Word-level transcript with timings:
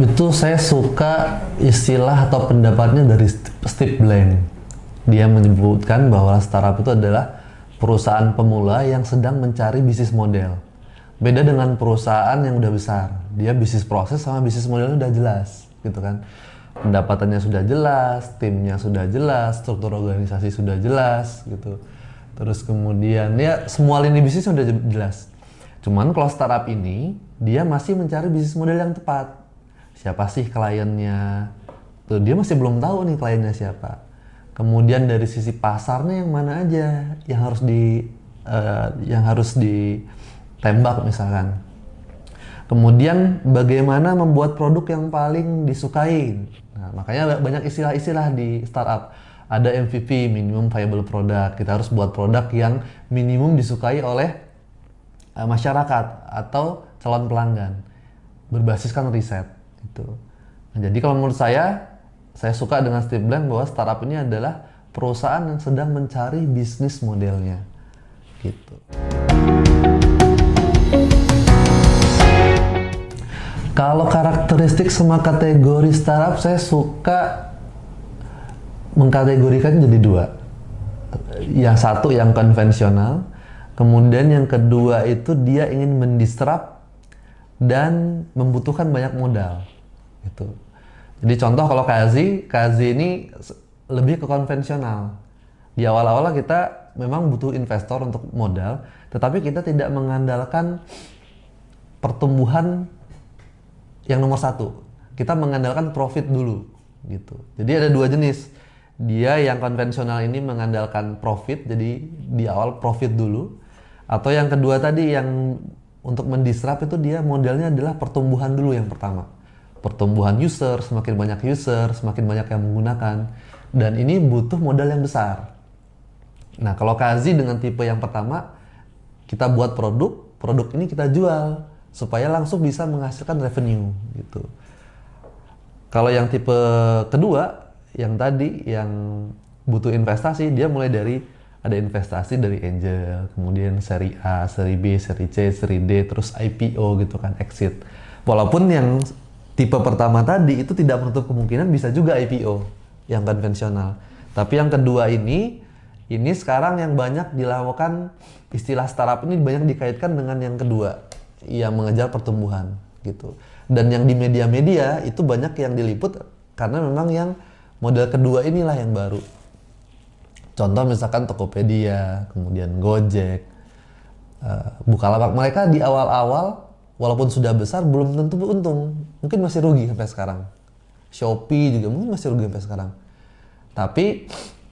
itu 0.00 0.28
saya 0.32 0.60
suka 0.60 1.40
istilah 1.56 2.28
atau 2.28 2.48
pendapatnya 2.48 3.16
dari 3.16 3.28
Steve 3.64 3.96
Blank. 3.96 4.30
Dia 5.06 5.30
menyebutkan 5.30 6.10
bahwa 6.10 6.36
startup 6.42 6.82
itu 6.82 6.92
adalah 6.92 7.40
perusahaan 7.78 8.34
pemula 8.34 8.82
yang 8.82 9.06
sedang 9.06 9.38
mencari 9.38 9.80
bisnis 9.80 10.10
model. 10.10 10.58
Beda 11.16 11.40
dengan 11.40 11.80
perusahaan 11.80 12.36
yang 12.42 12.60
udah 12.60 12.72
besar. 12.74 13.08
Dia 13.32 13.56
bisnis 13.56 13.86
proses 13.86 14.20
sama 14.20 14.44
bisnis 14.44 14.68
modelnya 14.68 15.06
udah 15.06 15.12
jelas, 15.14 15.64
gitu 15.80 15.96
kan. 15.96 16.26
Pendapatannya 16.76 17.40
sudah 17.40 17.64
jelas, 17.64 18.36
timnya 18.36 18.76
sudah 18.76 19.08
jelas, 19.08 19.64
struktur 19.64 19.96
organisasi 19.96 20.52
sudah 20.52 20.76
jelas, 20.76 21.40
gitu. 21.48 21.80
Terus 22.36 22.60
kemudian 22.60 23.32
ya 23.40 23.64
semua 23.64 24.04
lini 24.04 24.20
bisnis 24.20 24.44
sudah 24.44 24.66
jelas. 24.90 25.32
Cuman 25.80 26.12
kalau 26.12 26.28
startup 26.28 26.68
ini 26.68 27.16
dia 27.40 27.64
masih 27.64 27.96
mencari 27.96 28.28
bisnis 28.28 28.52
model 28.52 28.76
yang 28.76 28.92
tepat. 28.92 29.45
Siapa 29.96 30.28
sih 30.28 30.44
kliennya? 30.52 31.48
Tuh 32.04 32.20
dia 32.20 32.36
masih 32.36 32.60
belum 32.60 32.78
tahu 32.84 33.08
nih 33.08 33.16
kliennya 33.16 33.56
siapa. 33.56 34.04
Kemudian 34.52 35.08
dari 35.08 35.24
sisi 35.24 35.56
pasarnya 35.56 36.20
yang 36.20 36.30
mana 36.30 36.64
aja 36.64 37.16
yang 37.24 37.40
harus 37.40 37.64
di 37.64 38.04
uh, 38.44 38.92
yang 39.08 39.24
harus 39.24 39.56
ditembak 39.56 41.00
misalkan. 41.02 41.56
Kemudian 42.68 43.40
bagaimana 43.46 44.12
membuat 44.12 44.60
produk 44.60 44.84
yang 44.84 45.08
paling 45.08 45.64
disukai. 45.64 46.44
Nah, 46.76 46.92
makanya 46.92 47.40
banyak 47.40 47.64
istilah-istilah 47.64 48.36
di 48.36 48.68
startup. 48.68 49.16
Ada 49.46 49.78
MVP, 49.86 50.26
minimum 50.26 50.68
viable 50.68 51.06
product. 51.06 51.56
Kita 51.56 51.78
harus 51.78 51.88
buat 51.88 52.10
produk 52.10 52.50
yang 52.50 52.82
minimum 53.08 53.54
disukai 53.54 54.02
oleh 54.02 54.34
uh, 55.38 55.46
masyarakat 55.46 56.26
atau 56.26 56.84
calon 57.00 57.30
pelanggan 57.30 57.80
berbasiskan 58.50 59.14
riset 59.14 59.55
itu. 59.86 60.06
Nah, 60.74 60.78
jadi 60.82 60.98
kalau 60.98 61.14
menurut 61.16 61.38
saya 61.38 61.96
saya 62.36 62.52
suka 62.52 62.84
dengan 62.84 63.00
Steve 63.00 63.24
Blank 63.24 63.48
bahwa 63.48 63.64
startup 63.64 64.04
ini 64.04 64.20
adalah 64.20 64.68
perusahaan 64.92 65.40
yang 65.40 65.56
sedang 65.56 65.88
mencari 65.96 66.44
bisnis 66.44 67.00
modelnya 67.00 67.64
gitu. 68.44 68.76
Kalau 73.76 74.08
karakteristik 74.08 74.88
sama 74.88 75.20
kategori 75.20 75.92
startup 75.92 76.40
saya 76.40 76.56
suka 76.56 77.52
mengkategorikan 78.96 79.80
jadi 79.84 79.98
dua. 80.00 80.24
Yang 81.44 81.76
satu 81.84 82.08
yang 82.12 82.32
konvensional, 82.32 83.28
kemudian 83.76 84.32
yang 84.32 84.48
kedua 84.48 85.04
itu 85.04 85.36
dia 85.36 85.68
ingin 85.68 86.00
mendisrupt 86.00 86.80
dan 87.60 88.24
membutuhkan 88.32 88.88
banyak 88.92 89.16
modal 89.16 89.64
gitu. 90.26 90.50
Jadi 91.24 91.34
contoh 91.40 91.64
kalau 91.64 91.84
Kazi, 91.88 92.44
Kazi 92.44 92.92
ini 92.92 93.08
lebih 93.88 94.20
ke 94.20 94.26
konvensional. 94.28 95.16
Di 95.76 95.84
awal-awal 95.84 96.32
kita 96.36 96.92
memang 96.96 97.28
butuh 97.28 97.52
investor 97.52 98.04
untuk 98.04 98.28
modal, 98.32 98.84
tetapi 99.12 99.44
kita 99.44 99.60
tidak 99.60 99.88
mengandalkan 99.92 100.80
pertumbuhan 102.00 102.88
yang 104.08 104.20
nomor 104.20 104.40
satu. 104.40 104.84
Kita 105.16 105.32
mengandalkan 105.32 105.96
profit 105.96 106.28
dulu, 106.28 106.68
gitu. 107.08 107.40
Jadi 107.56 107.70
ada 107.72 107.88
dua 107.88 108.08
jenis. 108.08 108.52
Dia 108.96 109.36
yang 109.36 109.60
konvensional 109.60 110.24
ini 110.24 110.40
mengandalkan 110.40 111.20
profit, 111.20 111.68
jadi 111.68 112.00
di 112.08 112.44
awal 112.48 112.80
profit 112.80 113.12
dulu. 113.12 113.60
Atau 114.08 114.32
yang 114.32 114.48
kedua 114.48 114.80
tadi 114.80 115.12
yang 115.12 115.60
untuk 116.00 116.24
mendisrupt 116.30 116.86
itu 116.86 116.96
dia 116.96 117.20
modelnya 117.20 117.68
adalah 117.68 117.98
pertumbuhan 118.00 118.56
dulu 118.56 118.72
yang 118.72 118.88
pertama. 118.88 119.35
Pertumbuhan 119.86 120.34
user, 120.42 120.82
semakin 120.82 121.14
banyak 121.14 121.46
user, 121.46 121.94
semakin 121.94 122.26
banyak 122.26 122.46
yang 122.50 122.58
menggunakan. 122.58 123.30
Dan 123.70 123.92
ini 124.02 124.18
butuh 124.18 124.58
modal 124.58 124.90
yang 124.90 125.06
besar. 125.06 125.54
Nah, 126.58 126.74
kalau 126.74 126.98
Kazi 126.98 127.38
dengan 127.38 127.62
tipe 127.62 127.86
yang 127.86 128.02
pertama, 128.02 128.58
kita 129.30 129.46
buat 129.46 129.78
produk, 129.78 130.26
produk 130.42 130.66
ini 130.74 130.90
kita 130.90 131.06
jual 131.06 131.62
supaya 131.94 132.26
langsung 132.26 132.66
bisa 132.66 132.82
menghasilkan 132.82 133.38
revenue 133.38 133.94
gitu. 134.18 134.42
Kalau 135.88 136.10
yang 136.10 136.26
tipe 136.26 136.58
kedua, 137.08 137.72
yang 137.94 138.18
tadi 138.18 138.66
yang 138.66 138.90
butuh 139.64 139.94
investasi, 139.94 140.50
dia 140.50 140.66
mulai 140.66 140.90
dari 140.90 141.22
ada 141.66 141.74
investasi 141.74 142.38
dari 142.38 142.62
angel, 142.62 143.32
kemudian 143.34 143.82
seri 143.82 144.14
A, 144.22 144.46
seri 144.46 144.78
B, 144.78 144.98
seri 145.02 145.26
C, 145.26 145.50
seri 145.50 145.82
D, 145.82 146.06
terus 146.06 146.30
IPO 146.38 147.02
gitu 147.02 147.16
kan, 147.18 147.34
exit. 147.42 147.82
Walaupun 148.22 148.70
yang 148.70 149.02
tipe 149.56 149.76
pertama 149.80 150.22
tadi 150.22 150.62
itu 150.62 150.76
tidak 150.76 151.02
menutup 151.02 151.26
kemungkinan 151.26 151.66
bisa 151.72 151.90
juga 151.90 152.20
IPO 152.20 152.62
yang 153.10 153.24
konvensional. 153.24 153.96
Tapi 154.36 154.60
yang 154.60 154.68
kedua 154.68 155.08
ini, 155.08 155.64
ini 156.12 156.30
sekarang 156.36 156.78
yang 156.78 156.92
banyak 156.92 157.32
dilakukan 157.32 158.12
istilah 158.52 158.84
startup 158.86 159.24
ini 159.24 159.40
banyak 159.40 159.64
dikaitkan 159.72 160.12
dengan 160.12 160.36
yang 160.38 160.60
kedua, 160.60 161.08
yang 161.48 161.72
mengejar 161.72 162.12
pertumbuhan 162.12 162.76
gitu. 163.02 163.34
Dan 163.66 163.90
yang 163.90 164.04
di 164.04 164.14
media-media 164.14 165.02
itu 165.02 165.24
banyak 165.24 165.56
yang 165.58 165.74
diliput 165.74 166.20
karena 166.54 166.78
memang 166.84 167.08
yang 167.10 167.28
model 167.80 168.06
kedua 168.06 168.46
inilah 168.46 168.76
yang 168.76 168.94
baru 168.94 169.18
Contoh 170.56 170.88
misalkan 170.88 171.28
Tokopedia, 171.28 172.32
kemudian 172.32 172.80
Gojek, 172.80 173.44
uh, 174.40 174.72
Bukalapak. 174.88 175.36
Mereka 175.36 175.68
di 175.68 175.84
awal-awal 175.84 176.65
walaupun 176.96 177.28
sudah 177.28 177.52
besar 177.52 177.84
belum 177.84 178.16
tentu 178.16 178.36
untung. 178.44 179.08
Mungkin 179.20 179.38
masih 179.40 179.64
rugi 179.64 179.88
sampai 179.88 180.08
sekarang. 180.08 180.40
Shopee 181.12 181.80
juga 181.80 181.88
mungkin 181.92 182.12
masih 182.12 182.32
rugi 182.32 182.44
sampai 182.48 182.62
sekarang. 182.64 182.90
Tapi 183.76 184.28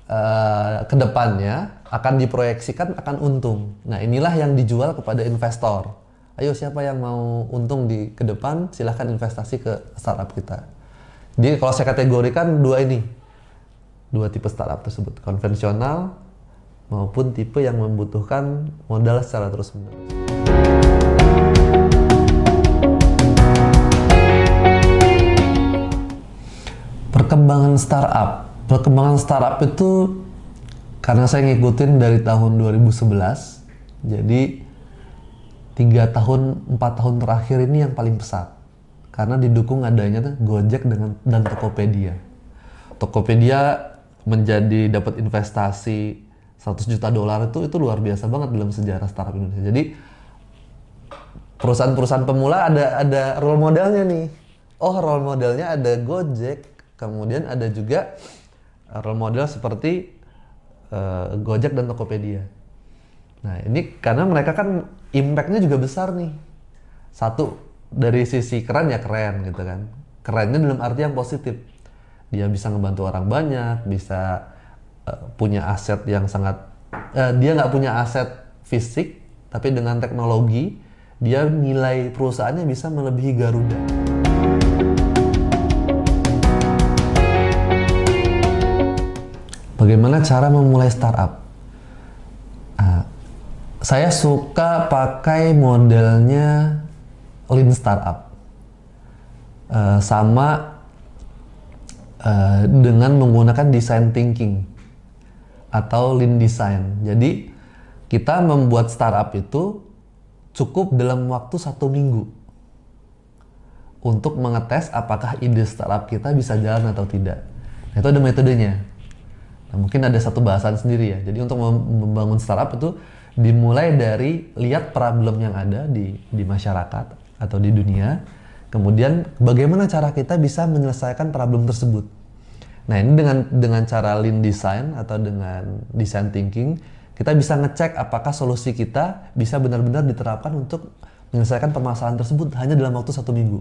uh, 0.08 0.84
ke 0.88 0.96
depannya 0.96 1.84
akan 1.88 2.14
diproyeksikan 2.20 2.96
akan 2.98 3.16
untung. 3.20 3.78
Nah 3.86 4.00
inilah 4.00 4.32
yang 4.34 4.56
dijual 4.56 4.96
kepada 4.96 5.22
investor. 5.22 5.94
Ayo 6.34 6.50
siapa 6.50 6.82
yang 6.82 6.98
mau 6.98 7.46
untung 7.54 7.86
di 7.86 8.10
ke 8.10 8.26
depan 8.26 8.74
silahkan 8.74 9.06
investasi 9.06 9.62
ke 9.62 9.72
startup 9.94 10.34
kita. 10.34 10.66
Jadi 11.38 11.62
kalau 11.62 11.70
saya 11.70 11.94
kategorikan 11.94 12.62
dua 12.62 12.82
ini, 12.82 13.02
dua 14.10 14.30
tipe 14.30 14.50
startup 14.50 14.82
tersebut, 14.82 15.22
konvensional 15.22 16.18
maupun 16.90 17.30
tipe 17.34 17.62
yang 17.62 17.78
membutuhkan 17.78 18.70
modal 18.90 19.22
secara 19.22 19.50
terus-menerus. 19.50 20.23
Perkembangan 27.24 27.80
startup. 27.80 28.52
Perkembangan 28.68 29.16
startup 29.16 29.56
itu 29.64 30.20
karena 31.00 31.24
saya 31.24 31.48
ngikutin 31.48 31.96
dari 31.96 32.20
tahun 32.20 32.60
2011, 32.60 33.64
jadi 34.04 34.60
tiga 35.72 36.04
tahun, 36.12 36.68
empat 36.76 36.92
tahun 37.00 37.24
terakhir 37.24 37.64
ini 37.64 37.88
yang 37.88 37.96
paling 37.96 38.20
pesat. 38.20 38.52
Karena 39.08 39.40
didukung 39.40 39.88
adanya 39.88 40.36
Gojek 40.36 40.84
dengan 40.84 41.16
dan 41.24 41.48
Tokopedia. 41.48 42.12
Tokopedia 43.00 43.92
menjadi 44.28 44.92
dapat 44.92 45.16
investasi 45.16 46.20
100 46.60 46.92
juta 46.92 47.08
dolar 47.08 47.48
itu 47.48 47.64
itu 47.64 47.76
luar 47.80 48.04
biasa 48.04 48.28
banget 48.28 48.52
dalam 48.52 48.68
sejarah 48.68 49.08
startup 49.08 49.32
Indonesia. 49.32 49.64
Jadi 49.64 49.82
perusahaan-perusahaan 51.56 52.28
pemula 52.28 52.68
ada 52.68 53.00
ada 53.00 53.22
role 53.40 53.60
modelnya 53.60 54.04
nih. 54.04 54.26
Oh, 54.76 55.00
role 55.00 55.24
modelnya 55.24 55.72
ada 55.72 55.96
Gojek, 55.96 56.73
kemudian 57.06 57.48
ada 57.48 57.68
juga 57.70 58.16
role 58.90 59.18
model 59.18 59.46
seperti 59.48 60.12
uh, 60.92 61.34
Gojek 61.40 61.72
dan 61.72 61.88
Tokopedia. 61.90 62.44
Nah, 63.44 63.60
ini 63.64 64.00
karena 64.00 64.24
mereka 64.24 64.56
kan 64.56 64.88
impact-nya 65.12 65.60
juga 65.60 65.76
besar 65.76 66.16
nih. 66.16 66.32
Satu, 67.14 67.60
dari 67.92 68.26
sisi 68.26 68.64
keren 68.66 68.90
ya 68.90 68.98
keren 68.98 69.46
gitu 69.46 69.62
kan. 69.62 69.86
Kerennya 70.24 70.58
dalam 70.58 70.80
arti 70.80 71.00
yang 71.04 71.14
positif 71.14 71.54
dia 72.34 72.50
bisa 72.50 72.66
ngebantu 72.66 73.06
orang 73.06 73.30
banyak 73.30 73.86
bisa 73.86 74.50
uh, 75.06 75.30
punya 75.38 75.70
aset 75.70 76.02
yang 76.10 76.26
sangat 76.26 76.58
uh, 77.14 77.30
dia 77.38 77.54
nggak 77.54 77.70
punya 77.70 78.02
aset 78.02 78.26
fisik 78.66 79.22
tapi 79.54 79.70
dengan 79.70 80.02
teknologi 80.02 80.82
dia 81.22 81.46
nilai 81.46 82.10
perusahaannya 82.10 82.66
bisa 82.66 82.90
melebihi 82.90 83.32
Garuda. 83.38 84.03
Bagaimana 89.84 90.24
cara 90.24 90.48
memulai 90.48 90.88
startup? 90.88 91.44
Uh, 92.80 93.04
saya 93.84 94.08
suka 94.08 94.88
pakai 94.88 95.52
modelnya 95.52 96.80
lean 97.52 97.68
startup. 97.68 98.32
Uh, 99.68 100.00
sama 100.00 100.80
uh, 102.24 102.64
dengan 102.64 103.20
menggunakan 103.20 103.68
design 103.68 104.08
thinking 104.16 104.64
atau 105.68 106.16
lean 106.16 106.40
design. 106.40 107.04
Jadi 107.04 107.52
kita 108.08 108.40
membuat 108.40 108.88
startup 108.88 109.36
itu 109.36 109.84
cukup 110.56 110.96
dalam 110.96 111.28
waktu 111.28 111.60
satu 111.60 111.92
minggu 111.92 112.24
untuk 114.00 114.40
mengetes 114.40 114.88
apakah 114.96 115.36
ide 115.44 115.68
startup 115.68 116.08
kita 116.08 116.32
bisa 116.32 116.56
jalan 116.56 116.88
atau 116.88 117.04
tidak. 117.04 117.44
Itu 117.92 118.08
ada 118.08 118.16
metodenya. 118.16 118.93
Nah, 119.74 119.82
mungkin 119.82 120.06
ada 120.06 120.14
satu 120.22 120.38
bahasan 120.38 120.78
sendiri 120.78 121.18
ya. 121.18 121.18
Jadi 121.26 121.42
untuk 121.42 121.58
membangun 121.58 122.38
startup 122.38 122.78
itu 122.78 122.94
dimulai 123.34 123.98
dari 123.98 124.54
lihat 124.54 124.94
problem 124.94 125.42
yang 125.42 125.50
ada 125.50 125.90
di 125.90 126.14
di 126.30 126.46
masyarakat 126.46 127.18
atau 127.42 127.58
di 127.58 127.74
dunia, 127.74 128.22
kemudian 128.70 129.26
bagaimana 129.42 129.90
cara 129.90 130.14
kita 130.14 130.38
bisa 130.38 130.70
menyelesaikan 130.70 131.34
problem 131.34 131.66
tersebut. 131.66 132.06
Nah 132.86 133.02
ini 133.02 133.18
dengan 133.18 133.50
dengan 133.50 133.82
cara 133.82 134.14
lean 134.22 134.46
design 134.46 134.94
atau 134.94 135.18
dengan 135.18 135.82
design 135.90 136.30
thinking 136.30 136.78
kita 137.18 137.34
bisa 137.34 137.58
ngecek 137.58 137.98
apakah 137.98 138.30
solusi 138.30 138.70
kita 138.70 139.34
bisa 139.34 139.58
benar-benar 139.58 140.06
diterapkan 140.06 140.54
untuk 140.54 140.94
menyelesaikan 141.34 141.74
permasalahan 141.74 142.14
tersebut 142.14 142.54
hanya 142.54 142.78
dalam 142.78 142.94
waktu 142.94 143.10
satu 143.10 143.34
minggu. 143.34 143.58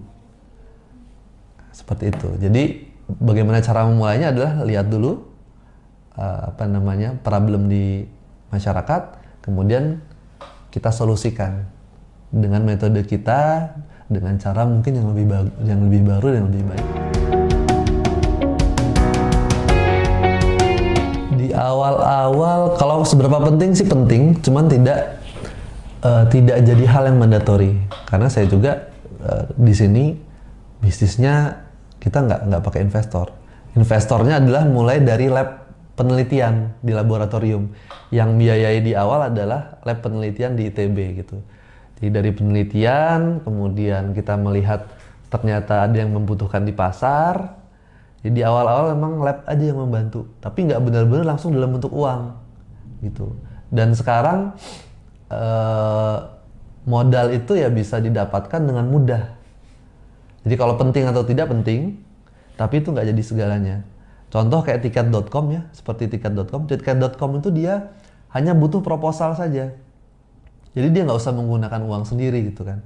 Seperti 1.74 2.14
itu. 2.14 2.30
Jadi 2.38 2.94
bagaimana 3.18 3.58
cara 3.66 3.90
memulainya 3.90 4.30
adalah 4.30 4.62
lihat 4.62 4.94
dulu 4.94 5.33
uh, 6.18 6.54
apa 6.54 6.64
namanya 6.70 7.18
problem 7.22 7.70
di 7.70 8.06
masyarakat, 8.54 9.02
kemudian 9.42 10.02
kita 10.70 10.90
solusikan 10.90 11.66
dengan 12.34 12.66
metode 12.66 13.06
kita 13.06 13.74
dengan 14.10 14.38
cara 14.42 14.66
mungkin 14.66 14.94
yang 14.98 15.08
lebih 15.14 15.26
yang 15.66 15.80
lebih 15.86 16.02
baru 16.06 16.28
dan 16.34 16.44
lebih 16.50 16.64
baik. 16.66 16.88
Di 21.38 21.48
awal-awal 21.54 22.78
kalau 22.78 23.06
seberapa 23.06 23.38
penting 23.42 23.78
sih 23.78 23.86
penting, 23.86 24.38
cuman 24.42 24.66
tidak 24.66 25.22
uh, 26.02 26.26
tidak 26.30 26.62
jadi 26.66 26.86
hal 26.90 27.04
yang 27.10 27.18
mandatori 27.22 27.78
karena 28.10 28.28
saya 28.30 28.50
juga 28.50 28.90
uh, 29.22 29.46
di 29.54 29.74
sini 29.74 30.14
bisnisnya 30.82 31.64
kita 32.02 32.22
nggak 32.22 32.42
nggak 32.50 32.62
pakai 32.66 32.82
investor. 32.84 33.32
Investornya 33.74 34.38
adalah 34.38 34.70
mulai 34.70 35.02
dari 35.02 35.32
lab 35.32 35.63
penelitian 35.94 36.74
di 36.82 36.92
laboratorium. 36.94 37.70
Yang 38.14 38.30
biayai 38.38 38.80
di 38.82 38.94
awal 38.94 39.34
adalah 39.34 39.82
lab 39.86 40.00
penelitian 40.02 40.58
di 40.58 40.70
ITB 40.70 40.98
gitu. 41.26 41.38
Jadi 41.98 42.10
dari 42.10 42.32
penelitian, 42.36 43.42
kemudian 43.42 44.12
kita 44.12 44.36
melihat 44.36 44.90
ternyata 45.32 45.90
ada 45.90 45.98
yang 45.98 46.14
membutuhkan 46.14 46.62
di 46.66 46.74
pasar. 46.76 47.58
Jadi 48.22 48.40
di 48.40 48.44
awal-awal 48.44 48.96
memang 48.96 49.14
lab 49.20 49.40
aja 49.48 49.64
yang 49.64 49.80
membantu, 49.84 50.32
tapi 50.40 50.64
nggak 50.68 50.80
benar-benar 50.80 51.36
langsung 51.36 51.52
dalam 51.52 51.76
bentuk 51.76 51.92
uang 51.92 52.40
gitu. 53.04 53.36
Dan 53.68 53.92
sekarang 53.92 54.56
eh, 55.28 56.18
modal 56.88 57.36
itu 57.36 57.60
ya 57.60 57.68
bisa 57.68 58.00
didapatkan 58.00 58.62
dengan 58.64 58.88
mudah. 58.88 59.36
Jadi 60.44 60.56
kalau 60.60 60.76
penting 60.76 61.08
atau 61.08 61.24
tidak 61.24 61.52
penting, 61.52 62.00
tapi 62.56 62.84
itu 62.84 62.92
nggak 62.92 63.08
jadi 63.12 63.22
segalanya. 63.24 63.78
Contoh 64.34 64.66
kayak 64.66 64.82
tiket.com 64.82 65.46
ya, 65.54 65.62
seperti 65.78 66.10
tiket.com. 66.10 66.66
Tiket.com 66.66 67.30
itu 67.38 67.54
dia 67.54 67.94
hanya 68.34 68.58
butuh 68.58 68.82
proposal 68.82 69.38
saja. 69.38 69.78
Jadi 70.74 70.88
dia 70.90 71.06
nggak 71.06 71.22
usah 71.22 71.38
menggunakan 71.38 71.86
uang 71.86 72.10
sendiri 72.10 72.42
gitu 72.50 72.66
kan. 72.66 72.82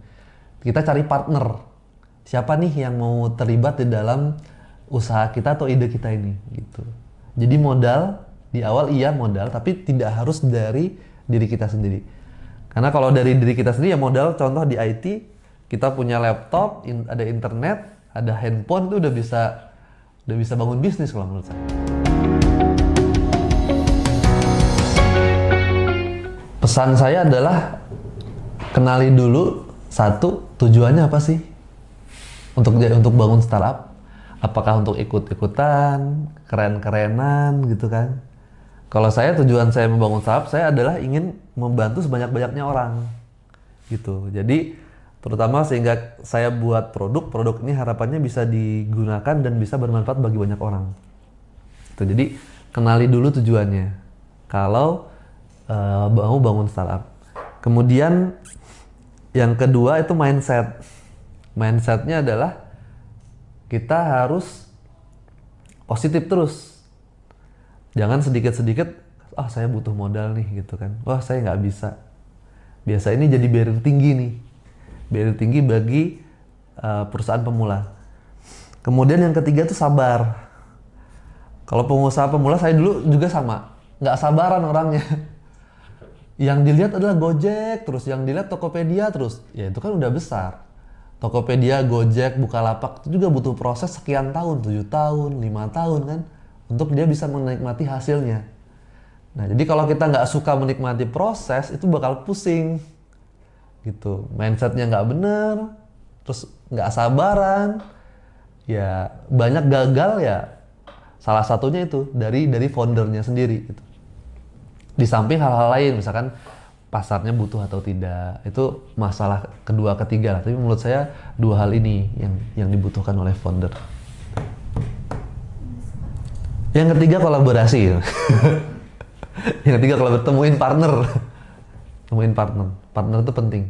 Kita 0.59 0.83
cari 0.83 1.07
partner. 1.07 1.63
Siapa 2.27 2.59
nih 2.59 2.83
yang 2.83 2.99
mau 2.99 3.31
terlibat 3.31 3.79
di 3.79 3.88
dalam 3.88 4.35
usaha 4.91 5.31
kita 5.31 5.55
atau 5.55 5.71
ide 5.71 5.88
kita 5.88 6.11
ini 6.11 6.35
gitu. 6.51 6.83
Jadi 7.39 7.55
modal 7.55 8.27
di 8.51 8.59
awal 8.67 8.91
iya 8.91 9.15
modal, 9.15 9.47
tapi 9.47 9.88
tidak 9.88 10.19
harus 10.19 10.44
dari 10.44 10.99
diri 11.23 11.47
kita 11.47 11.71
sendiri. 11.71 12.03
Karena 12.67 12.91
kalau 12.91 13.07
dari 13.15 13.39
diri 13.39 13.55
kita 13.55 13.71
sendiri 13.71 13.95
ya 13.95 13.99
modal 13.99 14.35
contoh 14.35 14.67
di 14.67 14.75
IT, 14.75 15.23
kita 15.71 15.95
punya 15.95 16.19
laptop, 16.19 16.83
ada 17.07 17.23
internet, 17.23 17.88
ada 18.11 18.35
handphone 18.35 18.91
itu 18.91 18.95
udah 18.99 19.13
bisa 19.15 19.67
udah 20.27 20.35
bisa 20.35 20.59
bangun 20.59 20.83
bisnis 20.83 21.15
kalau 21.15 21.24
menurut 21.31 21.47
saya. 21.47 21.63
Pesan 26.59 27.00
saya 27.00 27.24
adalah 27.24 27.79
kenali 28.75 29.07
dulu 29.15 29.63
satu 29.88 30.51
tujuannya 30.59 31.07
apa 31.07 31.24
sih 31.24 31.39
untuk 32.59 32.75
untuk 32.75 33.15
bangun 33.15 33.39
startup. 33.39 33.95
Apakah 34.44 34.83
untuk 34.83 35.00
ikut-ikutan, 35.00 36.27
keren-kerenan 36.45 37.63
gitu 37.71 37.88
kan? 37.88 38.19
Kalau 38.91 39.07
saya 39.07 39.31
tujuan 39.31 39.71
saya 39.71 39.88
membangun 39.88 40.19
startup, 40.19 40.51
saya 40.51 40.75
adalah 40.75 41.00
ingin 41.00 41.39
membantu 41.56 42.03
sebanyak-banyaknya 42.03 42.68
orang 42.68 43.07
gitu. 43.88 44.27
Jadi 44.35 44.75
terutama 45.27 45.68
sehingga 45.68 46.15
saya 46.24 46.47
buat 46.47 46.95
produk 46.95 47.27
produk 47.27 47.59
ini 47.59 47.75
harapannya 47.75 48.24
bisa 48.24 48.47
digunakan 48.47 49.35
dan 49.44 49.59
bisa 49.59 49.75
bermanfaat 49.75 50.24
bagi 50.24 50.39
banyak 50.39 50.56
orang. 50.56 50.95
Itu 51.91 52.07
jadi 52.07 52.31
kenali 52.71 53.12
dulu 53.12 53.35
tujuannya. 53.35 53.91
Kalau 54.47 55.12
uh, 55.68 56.07
mau 56.07 56.39
bangun 56.39 56.71
startup. 56.71 57.12
Kemudian 57.59 58.39
yang 59.35 59.59
kedua 59.59 60.00
itu 60.00 60.15
mindset. 60.15 60.79
Mindsetnya 61.59 62.23
adalah 62.23 62.63
kita 63.68 64.23
harus 64.23 64.63
positif 65.83 66.31
terus. 66.31 66.80
Jangan 68.00 68.23
sedikit-sedikit 68.23 68.95
ah 69.35 69.44
oh, 69.44 69.50
saya 69.51 69.68
butuh 69.68 69.91
modal 69.91 70.39
nih 70.39 70.63
gitu 70.63 70.80
kan. 70.80 70.95
Wah 71.03 71.19
saya 71.19 71.44
nggak 71.44 71.59
bisa. 71.68 72.00
Biasa 72.88 73.12
ini 73.12 73.27
jadi 73.27 73.44
barrier 73.51 73.83
tinggi 73.83 74.15
nih 74.15 74.46
barrier 75.07 75.36
tinggi 75.36 75.59
bagi 75.63 76.19
uh, 76.80 77.07
perusahaan 77.09 77.42
pemula. 77.42 77.92
Kemudian 78.83 79.19
yang 79.19 79.36
ketiga 79.36 79.68
itu 79.68 79.75
sabar. 79.75 80.48
Kalau 81.68 81.83
pengusaha 81.83 82.31
pemula 82.31 82.56
saya 82.56 82.71
dulu 82.71 83.04
juga 83.04 83.27
sama, 83.27 83.75
nggak 84.00 84.15
sabaran 84.15 84.63
orangnya. 84.63 85.04
Yang 86.38 86.59
dilihat 86.69 86.92
adalah 86.94 87.18
Gojek, 87.18 87.81
terus 87.81 88.06
yang 88.06 88.21
dilihat 88.21 88.45
Tokopedia 88.45 89.09
terus, 89.09 89.42
ya 89.57 89.74
itu 89.74 89.81
kan 89.81 89.89
udah 89.98 90.06
besar. 90.13 90.69
Tokopedia, 91.18 91.81
Gojek, 91.81 92.38
Bukalapak 92.38 93.01
itu 93.01 93.18
juga 93.18 93.33
butuh 93.33 93.57
proses 93.57 93.98
sekian 93.98 94.30
tahun, 94.38 94.61
tujuh 94.61 94.85
tahun, 94.85 95.42
lima 95.42 95.66
tahun 95.73 96.06
kan, 96.06 96.19
untuk 96.69 96.94
dia 96.94 97.09
bisa 97.09 97.26
menikmati 97.26 97.90
hasilnya. 97.90 98.45
Nah, 99.33 99.49
jadi 99.49 99.64
kalau 99.66 99.90
kita 99.90 100.14
nggak 100.14 100.30
suka 100.30 100.54
menikmati 100.54 101.09
proses, 101.09 101.73
itu 101.73 101.90
bakal 101.90 102.21
pusing 102.21 102.78
gitu. 103.84 104.30
Mindsetnya 104.34 104.88
nggak 104.90 105.07
bener 105.10 105.56
terus 106.24 106.48
nggak 106.72 106.90
sabaran. 106.94 107.69
Ya 108.68 109.16
banyak 109.31 109.68
gagal 109.72 110.12
ya. 110.24 110.38
Salah 111.18 111.44
satunya 111.44 111.84
itu 111.84 112.07
dari 112.16 112.48
dari 112.48 112.68
foundernya 112.68 113.24
sendiri 113.24 113.57
gitu. 113.68 113.84
Di 114.98 115.06
samping 115.06 115.38
hal-hal 115.38 115.69
lain 115.72 116.02
misalkan 116.02 116.34
pasarnya 116.88 117.31
butuh 117.36 117.64
atau 117.64 117.80
tidak. 117.84 118.44
Itu 118.44 118.92
masalah 118.96 119.48
kedua 119.68 119.96
ketiga 120.00 120.40
lah. 120.40 120.42
Tapi 120.44 120.56
menurut 120.56 120.80
saya 120.80 121.12
dua 121.36 121.64
hal 121.64 121.72
ini 121.76 122.07
yang 122.18 122.34
yang 122.56 122.69
dibutuhkan 122.72 123.16
oleh 123.16 123.36
founder. 123.36 123.72
Yang 126.76 126.94
ketiga 126.98 127.18
kolaborasi. 127.24 127.80
Yang 129.66 129.74
ketiga 129.80 129.96
kalau 130.02 130.18
bertemuin 130.18 130.57
partner 130.57 131.06
temuin 132.07 132.33
partner. 132.33 132.73
Partner 132.95 133.19
itu 133.21 133.33
penting 133.35 133.64